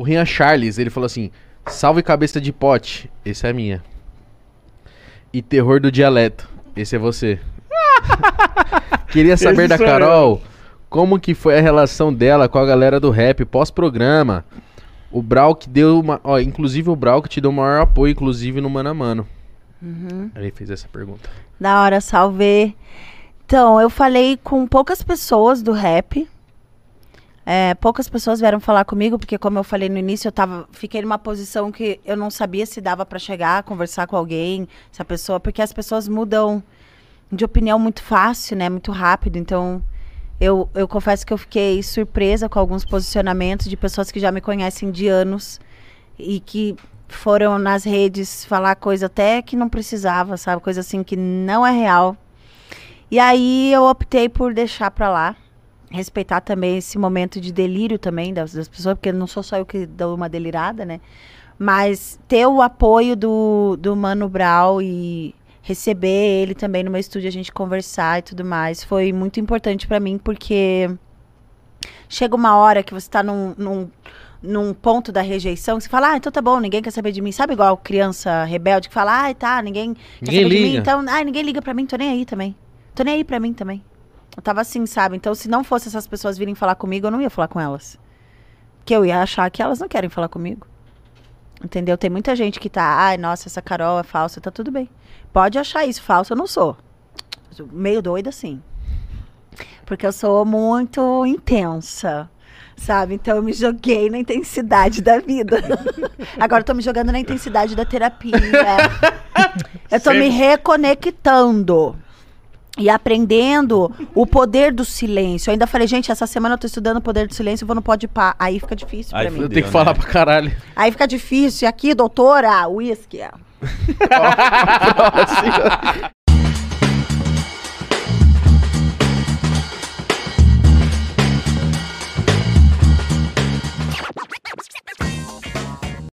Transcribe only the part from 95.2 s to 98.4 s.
Pode achar isso, falsa eu não sou. Sou Meio doida,